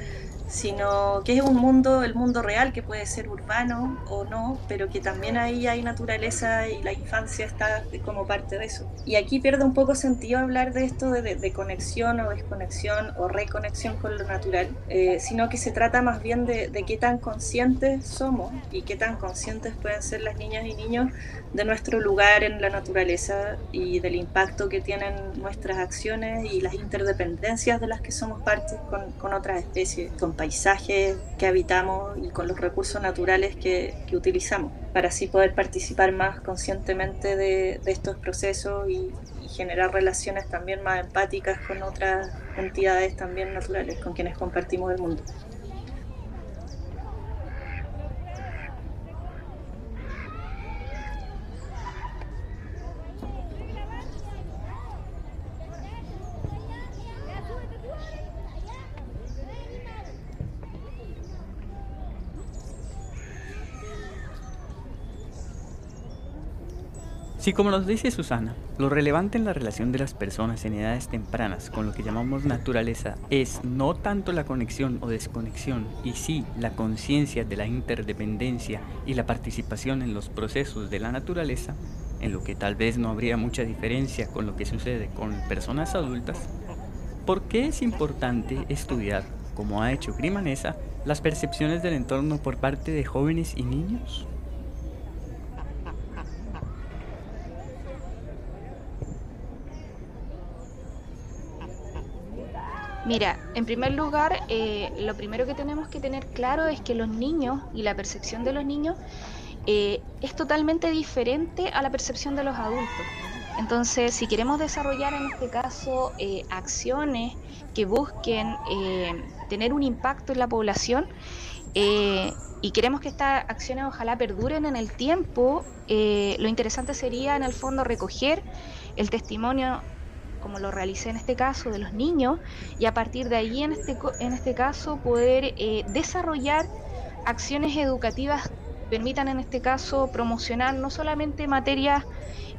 sino 0.51 1.23
que 1.25 1.37
es 1.37 1.43
un 1.43 1.57
mundo, 1.57 2.03
el 2.03 2.15
mundo 2.15 2.43
real, 2.43 2.73
que 2.73 2.83
puede 2.83 3.07
ser 3.07 3.29
urbano 3.29 3.99
o 4.09 4.25
no, 4.25 4.59
pero 4.69 4.89
que 4.89 5.01
también 5.01 5.37
ahí 5.37 5.67
hay 5.69 5.83
naturaleza 5.83 6.69
y 6.69 6.83
la 6.83 6.93
infancia 6.93 7.47
está 7.47 7.85
como 8.05 8.27
parte 8.27 8.59
de 8.59 8.65
eso. 8.65 8.91
Y 9.07 9.15
aquí 9.15 9.39
pierde 9.39 9.65
un 9.65 9.75
poco 9.75 9.95
sentido 9.95 10.41
hablar 10.41 10.73
de 10.73 10.85
esto 10.85 11.11
de, 11.13 11.53
conexión 11.53 12.21
o 12.21 12.31
desconexión 12.31 13.13
o 13.17 13.29
reconexión 13.29 13.97
con 13.97 14.19
lo 14.19 14.25
natural, 14.25 14.69
eh, 14.89 15.19
sino 15.21 15.49
que 15.49 15.57
se 15.57 15.71
trata 15.71 16.03
más 16.03 16.23
bien 16.23 16.47
de, 16.47 16.69
de 16.69 16.83
qué 16.85 16.97
tan 16.97 17.19
conscientes 17.19 18.07
somos 18.07 18.53
y 18.73 18.83
qué 18.83 18.97
tan 18.97 19.17
conscientes 19.17 19.75
pueden 19.81 20.03
ser 20.03 20.23
las 20.23 20.37
niñas 20.37 20.65
y 20.67 20.75
niños 20.75 21.13
de 21.53 21.65
nuestro 21.65 22.01
lugar 22.01 22.45
en 22.45 22.61
la 22.61 22.71
naturaleza 22.71 23.57
y 23.73 24.01
del 24.01 24.15
impacto 24.15 24.69
que 24.69 24.81
tienen 24.81 25.15
nuestras 25.37 25.79
acciones 25.79 26.53
y 26.53 26.61
las 26.61 26.75
interdependencias 26.75 27.81
de 27.81 27.89
las 27.89 28.01
que 28.01 28.13
somos 28.13 28.41
parte 28.43 28.77
con, 28.89 29.11
con 29.13 29.33
otras 29.33 29.59
especies, 29.59 30.13
con 30.19 30.33
paisajes 30.41 31.19
que 31.37 31.47
habitamos 31.47 32.17
y 32.17 32.31
con 32.31 32.49
los 32.49 32.59
recursos 32.59 33.03
naturales 33.03 33.57
que, 33.57 33.93
utilizamos, 34.15 34.73
para 34.95 35.09
así 35.09 35.27
poder 35.27 35.55
participar 35.55 36.13
más 36.13 36.41
conscientemente 36.41 37.37
de, 37.37 37.79
estos 37.85 38.17
procesos 38.17 38.89
y 38.89 39.11
generar 39.55 39.93
relaciones 39.93 40.49
también 40.49 40.83
más 40.83 41.05
empáticas 41.05 41.61
con 41.67 41.83
otras 41.83 42.31
entidades 42.57 43.17
también 43.17 43.53
naturales 43.53 43.99
con 44.01 44.15
quienes 44.15 44.39
compartimos 44.39 44.91
el 44.93 44.99
mundo. 44.99 45.23
Si 67.51 67.55
como 67.55 67.73
nos 67.73 67.85
dice 67.85 68.13
Susana, 68.13 68.55
lo 68.79 68.89
relevante 68.89 69.37
en 69.37 69.45
la 69.45 69.53
relación 69.53 69.91
de 69.91 69.99
las 69.99 70.15
personas 70.15 70.65
en 70.65 70.75
edades 70.75 71.09
tempranas 71.09 71.69
con 71.69 71.85
lo 71.85 71.93
que 71.93 72.05
llamamos 72.05 72.45
naturaleza 72.45 73.17
es 73.29 73.65
no 73.65 73.97
tanto 73.97 74.31
la 74.31 74.45
conexión 74.45 74.99
o 75.01 75.09
desconexión, 75.09 75.89
y 76.05 76.13
sí 76.13 76.45
la 76.57 76.77
conciencia 76.77 77.45
de 77.45 77.57
la 77.57 77.67
interdependencia 77.67 78.83
y 79.05 79.15
la 79.15 79.27
participación 79.27 80.03
en 80.03 80.15
los 80.15 80.29
procesos 80.29 80.91
de 80.91 81.01
la 81.01 81.11
naturaleza, 81.11 81.75
en 82.21 82.33
lo 82.33 82.45
que 82.45 82.55
tal 82.55 82.77
vez 82.77 82.99
no 82.99 83.09
habría 83.09 83.37
mucha 83.37 83.65
diferencia 83.65 84.29
con 84.29 84.47
lo 84.47 84.55
que 84.55 84.65
sucede 84.65 85.11
con 85.17 85.35
personas 85.49 85.97
adultas, 85.97 86.49
¿por 87.27 87.43
qué 87.49 87.67
es 87.67 87.83
importante 87.83 88.65
estudiar, 88.69 89.25
como 89.57 89.83
ha 89.83 89.91
hecho 89.91 90.15
Grimanesa, 90.15 90.77
las 91.05 91.21
percepciones 91.21 91.83
del 91.83 91.95
entorno 91.95 92.39
por 92.39 92.59
parte 92.59 92.93
de 92.93 93.05
jóvenes 93.05 93.55
y 93.57 93.65
niños? 93.65 94.29
Mira, 103.11 103.41
en 103.57 103.67
primer 103.67 103.91
lugar, 103.91 104.41
eh, 104.47 104.93
lo 104.99 105.17
primero 105.17 105.45
que 105.45 105.55
tenemos 105.55 105.89
que 105.89 105.99
tener 105.99 106.29
claro 106.29 106.69
es 106.69 106.81
que 106.81 106.95
los 106.95 107.09
niños 107.09 107.61
y 107.75 107.83
la 107.83 107.97
percepción 107.97 108.45
de 108.45 108.53
los 108.53 108.65
niños 108.65 108.95
eh, 109.67 110.01
es 110.21 110.37
totalmente 110.37 110.93
diferente 110.93 111.71
a 111.71 111.83
la 111.83 111.91
percepción 111.91 112.37
de 112.37 112.45
los 112.45 112.57
adultos. 112.57 113.07
Entonces, 113.59 114.15
si 114.15 114.29
queremos 114.29 114.61
desarrollar 114.61 115.13
en 115.13 115.27
este 115.27 115.51
caso 115.51 116.13
eh, 116.21 116.45
acciones 116.51 117.35
que 117.75 117.85
busquen 117.85 118.55
tener 119.49 119.73
un 119.73 119.83
impacto 119.83 120.33
en 120.33 120.39
la 120.39 120.47
población, 120.47 121.09
y 121.75 122.71
queremos 122.71 123.01
que 123.01 123.09
estas 123.09 123.45
acciones 123.49 123.87
ojalá 123.87 124.17
perduren 124.19 124.67
en 124.67 124.77
el 124.77 124.93
tiempo, 124.93 125.65
lo 125.89 126.49
interesante 126.49 126.95
sería 126.95 127.35
en 127.35 127.43
el 127.43 127.55
fondo 127.55 127.83
recoger 127.83 128.45
el 128.95 129.11
testimonio 129.11 129.83
como 130.41 130.59
lo 130.59 130.71
realicé 130.71 131.11
en 131.11 131.17
este 131.17 131.37
caso, 131.37 131.71
de 131.71 131.79
los 131.79 131.93
niños, 131.93 132.39
y 132.79 132.87
a 132.87 132.95
partir 132.95 133.29
de 133.29 133.37
ahí, 133.37 133.63
en 133.63 133.73
este, 133.73 133.97
en 134.19 134.33
este 134.33 134.55
caso, 134.55 135.01
poder 135.03 135.55
desarrollar 135.87 136.67
acciones 137.25 137.77
educativas 137.77 138.51
permitan 138.91 139.29
en 139.29 139.39
este 139.39 139.63
caso 139.63 140.11
promocionar 140.13 140.75
no 140.75 140.91
solamente 140.91 141.47
materias 141.47 142.05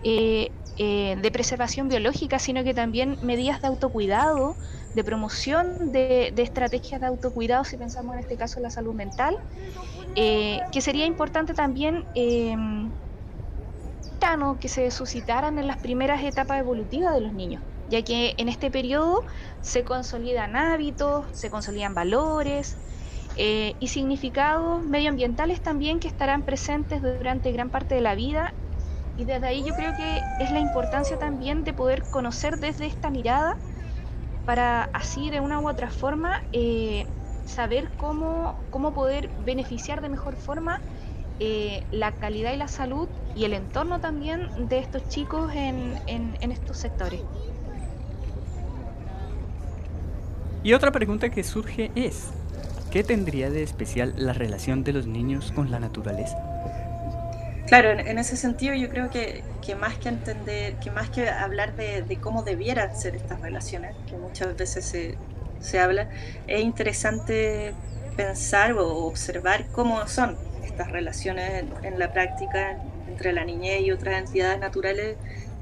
eh, 0.03 0.50
eh, 0.77 1.17
de 1.21 1.31
preservación 1.31 1.89
biológica, 1.89 2.39
sino 2.39 2.63
que 2.63 2.73
también 2.73 3.19
medidas 3.21 3.61
de 3.61 3.67
autocuidado, 3.67 4.57
de 4.93 5.03
promoción 5.03 5.91
de, 5.91 6.33
estrategias 6.38 7.01
de 7.01 7.07
autocuidado, 7.07 7.65
si 7.65 7.77
pensamos 7.77 8.13
en 8.15 8.21
este 8.21 8.38
caso 8.38 8.59
en 8.59 8.63
la 8.63 8.69
salud 8.69 8.95
mental, 8.95 9.35
eh, 10.15 10.59
que 10.71 10.81
sería 10.81 11.05
importante 11.05 11.53
también 11.53 12.05
que 14.59 14.69
se 14.69 14.91
suscitaran 14.91 15.59
en 15.59 15.67
las 15.67 15.77
primeras 15.77 16.23
etapas 16.23 16.59
evolutivas 16.59 17.13
de 17.13 17.21
los 17.21 17.33
niños, 17.33 17.63
ya 17.91 18.03
que 18.03 18.36
en 18.39 18.50
este 18.50 18.71
periodo 18.71 19.25
se 19.62 19.83
consolidan 19.86 20.55
hábitos, 20.55 21.27
se 21.33 21.50
consolidan 21.51 21.93
valores, 21.95 22.79
eh, 23.36 23.77
y 23.79 23.89
significados 23.89 24.83
medioambientales 24.86 25.62
también 25.62 26.00
que 26.00 26.07
estarán 26.10 26.43
presentes 26.45 27.01
durante 27.01 27.51
gran 27.51 27.69
parte 27.71 27.95
de 27.95 28.01
la 28.01 28.15
vida. 28.15 28.55
Y 29.15 29.25
desde 29.25 29.48
ahí 29.48 29.63
yo 29.65 29.75
creo 29.75 29.93
que 29.95 30.29
es 30.38 30.51
la 30.51 30.60
importancia 30.60 31.17
también 31.17 31.63
de 31.63 31.74
poder 31.74 32.07
conocer 32.10 32.57
desde 32.60 32.86
esta 32.88 33.12
mirada 33.12 33.53
para 34.45 34.83
así 34.93 35.29
de 35.29 35.39
una 35.41 35.60
u 35.60 35.69
otra 35.69 35.89
forma 35.91 36.33
eh, 36.51 37.07
saber 37.45 37.93
cómo, 37.95 38.65
cómo 38.69 38.93
poder 38.93 39.33
beneficiar 39.38 40.01
de 40.01 40.10
mejor 40.10 40.38
forma 40.38 40.81
eh, 41.39 41.88
la 41.91 42.17
calidad 42.19 42.53
y 42.53 42.57
la 42.57 42.67
salud 42.69 43.10
y 43.33 43.45
el 43.45 43.53
entorno 43.53 44.00
también 44.01 44.51
de 44.55 44.79
estos 44.79 45.07
chicos 45.07 45.53
en, 45.55 46.01
en 46.07 46.51
estos 46.51 46.77
sectores. 46.79 47.24
Y 50.63 50.74
otra 50.74 50.91
pregunta 50.91 51.30
que 51.30 51.44
surge 51.44 51.91
es, 51.96 52.32
¿Qué 52.91 53.06
tendría 53.06 53.50
de 53.50 53.63
especial 53.63 54.13
la 54.18 54.34
relación 54.34 54.84
de 54.84 54.91
los 54.91 55.08
niños 55.08 55.53
con 55.53 55.72
la 55.72 55.80
naturaleza? 55.80 56.38
Claro, 57.68 57.91
en, 57.91 58.20
ese 58.20 58.36
sentido 58.36 58.75
yo 58.75 58.89
creo 58.89 59.10
que, 59.10 59.44
más 59.80 59.98
que 59.98 60.10
entender, 60.10 60.75
que 60.75 60.91
más 60.91 61.10
que 61.10 61.30
hablar 61.30 61.74
de, 61.77 62.18
cómo 62.20 62.44
debieran 62.44 62.94
ser 63.00 63.15
estas 63.15 63.39
relaciones, 63.39 63.96
que 64.10 64.18
muchas 64.18 64.58
veces 64.58 64.84
se, 64.84 65.18
se 65.62 65.80
habla, 65.80 66.10
es 66.48 66.62
interesante 66.62 67.74
pensar 68.18 68.74
o 68.74 69.06
observar 69.06 69.68
cómo 69.72 70.06
son 70.08 70.36
estas 70.65 70.91
relaciones 70.91 71.63
en, 71.84 71.98
la 71.98 72.12
práctica 72.12 72.77
entre 73.08 73.32
la 73.32 73.46
niñez 73.46 73.84
y 73.84 73.91
otras 73.91 74.20
entidades 74.20 74.60
naturales 74.60 75.15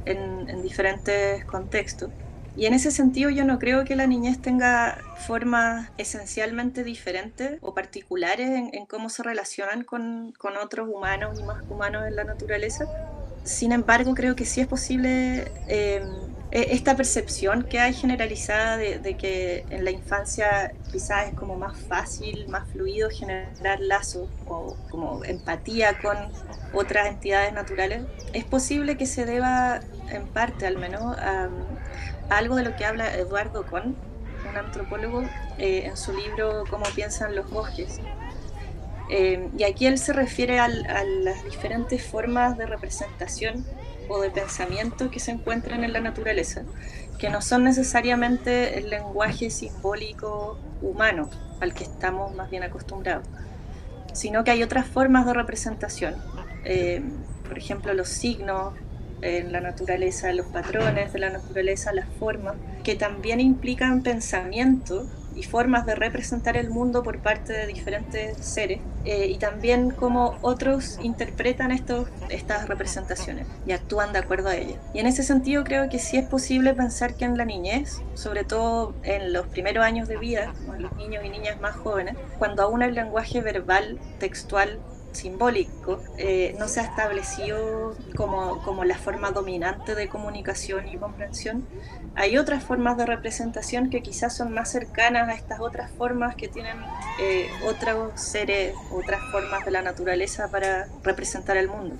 en 0.06 0.63
diferentes 0.63 1.46
contextos. 1.46 2.10
Y 2.59 2.65
en 2.65 2.73
ese 2.73 2.91
sentido 2.91 3.29
yo 3.29 3.45
no 3.45 3.57
creo 3.57 3.85
que 3.85 3.95
la 3.95 4.05
niñez 4.05 4.41
tenga 4.41 4.97
formas 5.25 5.89
esencialmente 5.97 6.83
diferentes 6.83 7.57
o 7.61 7.73
particulares 7.73 8.49
en, 8.73 8.85
cómo 8.85 9.07
se 9.07 9.23
relacionan 9.23 9.85
con, 9.85 10.33
con, 10.37 10.57
otros 10.57 10.89
humanos 10.89 11.39
y 11.39 11.43
más 11.43 11.63
humanos 11.69 12.05
en 12.05 12.17
la 12.17 12.25
naturaleza. 12.25 12.83
Sin 13.45 13.71
embargo, 13.71 14.13
creo 14.13 14.35
que 14.35 14.43
sí 14.43 14.59
es 14.59 14.67
posible 14.67 15.49
eh, 15.69 16.03
e, 16.51 16.73
esta 16.73 16.97
percepción 16.97 17.63
que 17.63 17.79
hay 17.79 17.93
generalizada 17.93 18.75
de, 18.75 18.99
de, 18.99 19.15
que 19.15 19.63
en 19.69 19.85
la 19.85 19.91
infancia 19.91 20.73
quizás 20.91 21.29
es 21.29 21.35
como 21.35 21.55
más 21.55 21.79
fácil, 21.79 22.49
más 22.49 22.67
fluido 22.73 23.09
generar 23.09 23.79
lazos 23.79 24.27
o 24.47 24.75
como 24.89 25.23
empatía 25.23 25.97
con 26.01 26.17
otras 26.73 27.07
entidades 27.07 27.53
naturales, 27.53 28.03
es 28.33 28.43
posible 28.43 28.97
que 28.97 29.05
se 29.05 29.25
deba 29.25 29.79
en 30.09 30.27
parte 30.27 30.67
al 30.67 30.77
menos 30.77 31.17
a 31.17 31.47
algo 32.29 32.55
de 32.55 32.63
lo 32.63 32.75
que 32.75 32.86
habla 32.86 33.13
Eduardo 33.15 33.65
Kohn, 33.65 33.95
un 34.50 34.57
antropólogo, 34.57 35.24
eh, 35.57 35.83
en 35.86 35.98
su 35.98 36.13
libro 36.13 36.63
Cómo 36.69 36.86
piensan 36.95 37.36
los 37.36 37.50
bosques. 37.50 38.00
Eh, 39.09 39.50
y 39.57 39.63
aquí 39.63 39.88
él 39.88 39.98
se 39.98 40.13
refiere 40.13 40.59
a 40.59 40.67
las 40.67 41.43
diferentes 41.43 42.05
formas 42.05 42.57
de 42.57 42.67
representación 42.67 43.65
o 44.07 44.19
de 44.21 44.29
pensamiento 44.29 45.09
que 45.09 45.20
se 45.20 45.31
encuentran 45.31 45.83
en 45.83 45.94
la 45.94 46.00
naturaleza, 46.00 46.63
que 47.18 47.29
no 47.29 47.42
son 47.42 47.63
necesariamente 47.63 48.77
el 48.77 48.89
lenguaje 48.89 49.50
simbólico 49.50 50.59
humano 50.81 51.29
al 51.59 51.74
que 51.74 51.83
estamos 51.83 52.35
más 52.35 52.50
bien 52.50 52.63
acostumbrados, 52.63 53.25
sino 54.13 54.44
que 54.44 54.51
hay 54.51 54.63
otras 54.63 54.87
formas 54.87 55.25
de 55.25 55.33
representación. 55.33 56.15
Eh, 56.65 57.01
por 57.48 57.57
ejemplo, 57.57 57.94
los 57.94 58.09
signos, 58.09 58.74
en 59.22 59.51
la 59.51 59.62
naturaleza, 59.62 60.32
los 60.34 60.48
patrones 60.48 61.14
de 61.14 61.20
la 61.20 61.29
naturaleza, 61.29 61.94
las 61.94 62.08
formas, 62.20 62.55
que 62.84 62.96
también 62.96 63.40
implican 63.40 64.01
pensamiento 64.01 65.08
y 65.36 65.44
formas 65.44 65.86
de 65.86 65.96
representar 65.96 66.58
el 66.58 66.70
mundo 66.70 67.01
por 67.01 67.20
parte 67.20 67.53
de 67.53 67.68
diferentes 67.68 68.38
seres 68.38 68.79
eh, 69.05 69.27
y 69.27 69.38
también 69.38 69.92
cómo 69.92 70.38
otros 70.42 71.00
interpretan 71.01 71.72
estos, 71.72 72.10
estas 72.29 72.68
representaciones 72.68 73.48
y 73.66 73.72
actúan 73.72 74.12
de 74.12 74.20
acuerdo 74.20 74.50
a 74.50 74.55
ellas. 74.55 74.77
Y 74.94 75.00
en 75.00 75.05
ese 75.05 75.24
sentido 75.24 75.64
creo 75.64 75.88
que 75.88 75.98
sí 75.98 76.18
es 76.18 76.25
posible 76.25 76.74
pensar 76.74 77.16
que 77.16 77.25
en 77.25 77.38
la 77.38 77.46
niñez, 77.46 78.01
sobre 78.16 78.44
todo 78.44 78.94
en 79.03 79.32
los 79.32 79.48
primeros 79.48 79.86
años 79.86 80.10
de 80.10 80.18
vida, 80.18 80.53
los 80.77 80.94
niños 80.98 81.24
y 81.24 81.29
niñas 81.29 81.60
más 81.62 81.75
jóvenes, 81.75 82.16
cuando 82.38 82.64
aún 82.64 82.82
el 82.82 82.94
lenguaje 82.94 83.40
verbal, 83.40 83.98
textual, 84.20 84.79
simbólico 85.20 86.01
eh, 86.18 86.55
no 86.58 86.68
se 86.68 86.79
ha 86.79 86.84
establecido 86.84 87.96
como, 88.16 88.62
como, 88.64 88.84
la 88.84 88.98
forma 88.98 89.32
dominante 89.32 89.96
de 89.96 90.08
comunicación 90.08 90.88
y 90.88 90.98
comprensión, 90.98 91.68
hay 92.16 92.38
otras 92.38 92.64
formas 92.64 92.98
de 92.98 93.05
representación 93.05 93.90
que 93.90 94.01
quizás 94.01 94.36
son 94.36 94.53
más 94.53 94.72
cercanas 94.72 95.29
a 95.29 95.34
estas 95.34 95.60
otras 95.60 95.92
formas 95.92 96.36
que 96.36 96.48
tienen 96.48 96.77
eh, 97.20 97.48
otros 97.66 98.20
seres, 98.20 98.74
otras 98.92 99.22
formas 99.32 99.66
de 99.66 99.72
la 99.72 99.82
naturaleza 99.82 100.50
para 100.50 100.88
representar 101.03 101.58
el 101.58 101.68
mundo. 101.68 101.96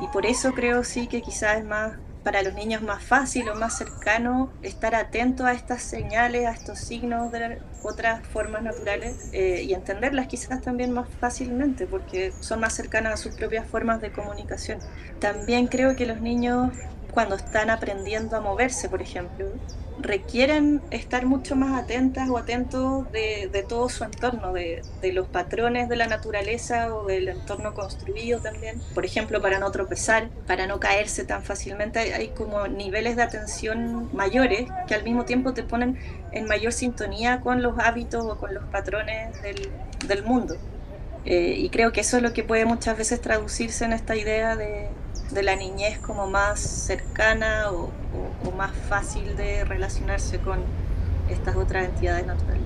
Y 0.00 0.06
por 0.08 0.26
eso 0.26 0.52
creo 0.52 0.84
sí 0.84 1.06
que 1.06 1.22
quizás 1.22 1.58
es 1.58 1.64
más 1.64 1.92
para 2.28 2.42
los 2.42 2.52
niños 2.52 2.82
más 2.82 3.02
fácil 3.02 3.48
o 3.48 3.54
más 3.54 3.78
cercano 3.78 4.52
estar 4.60 4.94
atento 4.94 5.46
a 5.46 5.54
estas 5.54 5.80
señales, 5.80 6.46
a 6.46 6.50
estos 6.50 6.78
signos 6.78 7.32
de 7.32 7.58
otras 7.82 8.20
formas 8.26 8.62
naturales 8.62 9.30
eh, 9.32 9.62
y 9.66 9.72
entenderlas 9.72 10.26
quizás 10.26 10.60
también 10.60 10.92
más 10.92 11.08
fácilmente 11.20 11.86
porque 11.86 12.34
son 12.40 12.60
más 12.60 12.74
cercanas 12.74 13.14
a 13.14 13.16
sus 13.16 13.34
propias 13.34 13.66
formas 13.66 14.02
de 14.02 14.12
comunicación. 14.12 14.78
También 15.20 15.68
creo 15.68 15.96
que 15.96 16.04
los 16.04 16.20
niños 16.20 16.70
cuando 17.12 17.34
están 17.34 17.70
aprendiendo 17.70 18.36
a 18.36 18.42
moverse, 18.42 18.90
por 18.90 19.00
ejemplo, 19.00 19.46
requieren 20.00 20.80
estar 20.90 21.26
mucho 21.26 21.56
más 21.56 21.82
atentas 21.82 22.28
o 22.28 22.38
atentos 22.38 23.10
de, 23.12 23.64
todo 23.68 23.88
su 23.88 24.04
entorno, 24.04 24.52
de, 24.52 24.82
los 25.12 25.26
patrones 25.28 25.88
de 25.88 25.96
la 25.96 26.06
naturaleza 26.06 26.94
o 26.94 27.06
del 27.06 27.28
entorno 27.28 27.74
construido 27.74 28.40
también. 28.40 28.80
Por 28.94 29.04
ejemplo, 29.04 29.40
para 29.40 29.58
no 29.58 29.70
tropezar, 29.70 30.28
para 30.46 30.66
no 30.66 30.80
caerse 30.80 31.24
tan 31.24 31.42
fácilmente, 31.42 31.98
hay, 31.98 32.28
como 32.28 32.68
niveles 32.68 33.16
de 33.16 33.22
atención 33.22 34.08
mayores 34.14 34.68
que 34.86 34.94
al 34.94 35.02
mismo 35.02 35.24
tiempo 35.24 35.52
te 35.54 35.62
ponen 35.62 35.98
en 36.32 36.46
mayor 36.46 36.72
sintonía 36.72 37.40
con 37.40 37.62
los 37.62 37.78
hábitos 37.78 38.24
o 38.24 38.38
con 38.38 38.54
los 38.54 38.64
patrones 38.64 39.36
del, 39.42 40.22
mundo. 40.24 40.56
Eh, 41.24 41.54
y 41.58 41.68
creo 41.70 41.92
que 41.92 42.00
eso 42.00 42.16
es 42.16 42.22
lo 42.22 42.32
que 42.32 42.42
puede 42.42 42.64
muchas 42.64 42.96
veces 42.96 43.20
traducirse 43.20 43.84
en 43.84 43.92
esta 43.92 44.16
idea 44.16 44.56
de, 44.56 44.88
de 45.30 45.42
la 45.42 45.56
niñez 45.56 45.98
como 45.98 46.26
más 46.26 46.60
cercana 46.60 47.70
o, 47.70 47.90
más 48.56 48.72
fácil 48.72 49.36
de 49.36 49.64
relacionarse 49.64 50.38
con 50.38 50.58
estas 51.30 51.56
otras 51.56 51.84
entidades 51.84 52.26
naturales. 52.26 52.62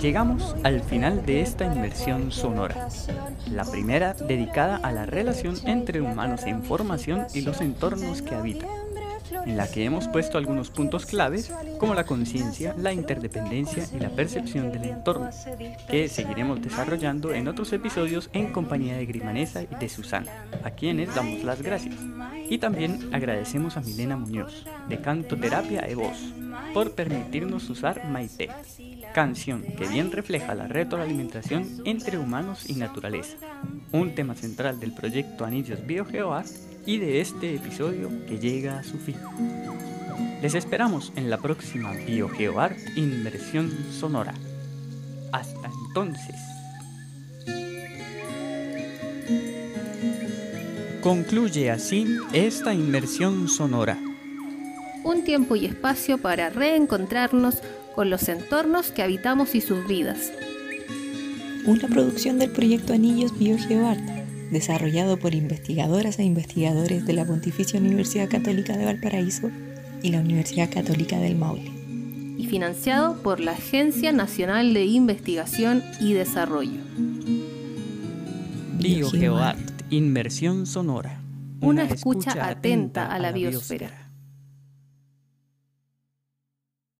Llegamos 0.00 0.54
al 0.62 0.82
final 0.82 1.26
de 1.26 1.40
esta 1.40 1.64
inmersión 1.64 2.30
sonora, 2.30 2.88
la 3.50 3.64
primera 3.64 4.14
dedicada 4.14 4.76
a 4.76 4.92
la 4.92 5.06
relación 5.06 5.56
entre 5.64 6.00
humanos 6.00 6.44
en 6.44 6.62
formación 6.62 7.26
y 7.34 7.40
los 7.40 7.60
entornos 7.60 8.22
que 8.22 8.34
habitan 8.34 8.85
en 9.30 9.56
la 9.56 9.70
que 9.70 9.84
hemos 9.84 10.08
puesto 10.08 10.38
algunos 10.38 10.70
puntos 10.70 11.06
claves 11.06 11.52
como 11.78 11.94
la 11.94 12.04
conciencia, 12.04 12.74
la 12.78 12.92
interdependencia 12.92 13.86
y 13.94 14.00
la 14.00 14.10
percepción 14.10 14.72
del 14.72 14.84
entorno, 14.84 15.30
que 15.90 16.08
seguiremos 16.08 16.62
desarrollando 16.62 17.32
en 17.32 17.48
otros 17.48 17.72
episodios 17.72 18.30
en 18.32 18.52
compañía 18.52 18.96
de 18.96 19.06
Grimanesa 19.06 19.62
y 19.62 19.74
de 19.78 19.88
Susana, 19.88 20.46
a 20.62 20.70
quienes 20.70 21.14
damos 21.14 21.44
las 21.44 21.62
gracias. 21.62 21.96
Y 22.48 22.58
también 22.58 23.10
agradecemos 23.12 23.76
a 23.76 23.80
Milena 23.80 24.16
Muñoz, 24.16 24.64
de 24.88 25.00
Canto 25.00 25.36
Terapia 25.36 25.80
e 25.86 25.94
Voz, 25.94 26.18
por 26.72 26.92
permitirnos 26.92 27.68
usar 27.70 28.08
Maite, 28.08 28.48
canción 29.14 29.62
que 29.62 29.86
bien 29.86 30.12
refleja 30.12 30.54
la 30.54 30.68
retroalimentación 30.68 31.82
entre 31.84 32.18
humanos 32.18 32.68
y 32.68 32.74
naturaleza, 32.74 33.36
un 33.92 34.14
tema 34.14 34.34
central 34.34 34.78
del 34.78 34.92
proyecto 34.92 35.44
Anillos 35.44 35.86
BioGeoArt 35.86 36.65
y 36.86 36.98
de 36.98 37.20
este 37.20 37.54
episodio 37.56 38.10
que 38.26 38.38
llega 38.38 38.78
a 38.78 38.84
su 38.84 38.96
fin. 38.96 39.16
Les 40.40 40.54
esperamos 40.54 41.12
en 41.16 41.28
la 41.28 41.38
próxima 41.38 41.92
BioGeoArt 41.92 42.78
Inmersión 42.96 43.70
Sonora. 43.90 44.34
Hasta 45.32 45.68
entonces. 45.88 46.36
Concluye 51.02 51.70
así 51.70 52.18
esta 52.32 52.74
inmersión 52.74 53.48
sonora. 53.48 53.98
Un 55.04 55.22
tiempo 55.22 55.54
y 55.54 55.66
espacio 55.66 56.18
para 56.18 56.50
reencontrarnos 56.50 57.58
con 57.94 58.10
los 58.10 58.28
entornos 58.28 58.90
que 58.90 59.02
habitamos 59.02 59.54
y 59.54 59.60
sus 59.60 59.86
vidas. 59.86 60.32
Una 61.64 61.86
producción 61.88 62.38
del 62.38 62.50
proyecto 62.50 62.92
Anillos 62.92 63.38
BioGeoArt, 63.38 64.00
desarrollado 64.50 65.18
por 65.18 65.34
investigadoras 65.34 66.18
e 66.18 66.24
investigadores 66.24 67.06
de 67.06 67.12
la 67.12 67.24
Pontificia 67.24 67.80
Universidad 67.80 68.28
Católica 68.28 68.76
de 68.76 68.84
Valparaíso 68.84 69.50
y 70.02 70.10
la 70.10 70.20
Universidad 70.20 70.70
Católica 70.70 71.18
del 71.18 71.36
Maule. 71.36 71.72
Y 72.38 72.46
financiado 72.46 73.22
por 73.22 73.40
la 73.40 73.52
Agencia 73.52 74.12
Nacional 74.12 74.74
de 74.74 74.84
Investigación 74.84 75.82
y 76.00 76.12
Desarrollo. 76.12 76.80
BioGeoArt, 78.78 79.82
inmersión 79.90 80.66
sonora. 80.66 81.20
Una, 81.60 81.84
escucha, 81.84 82.48
atenta 82.48 83.06
a 83.06 83.18
la 83.18 83.32
biosfera. 83.32 84.05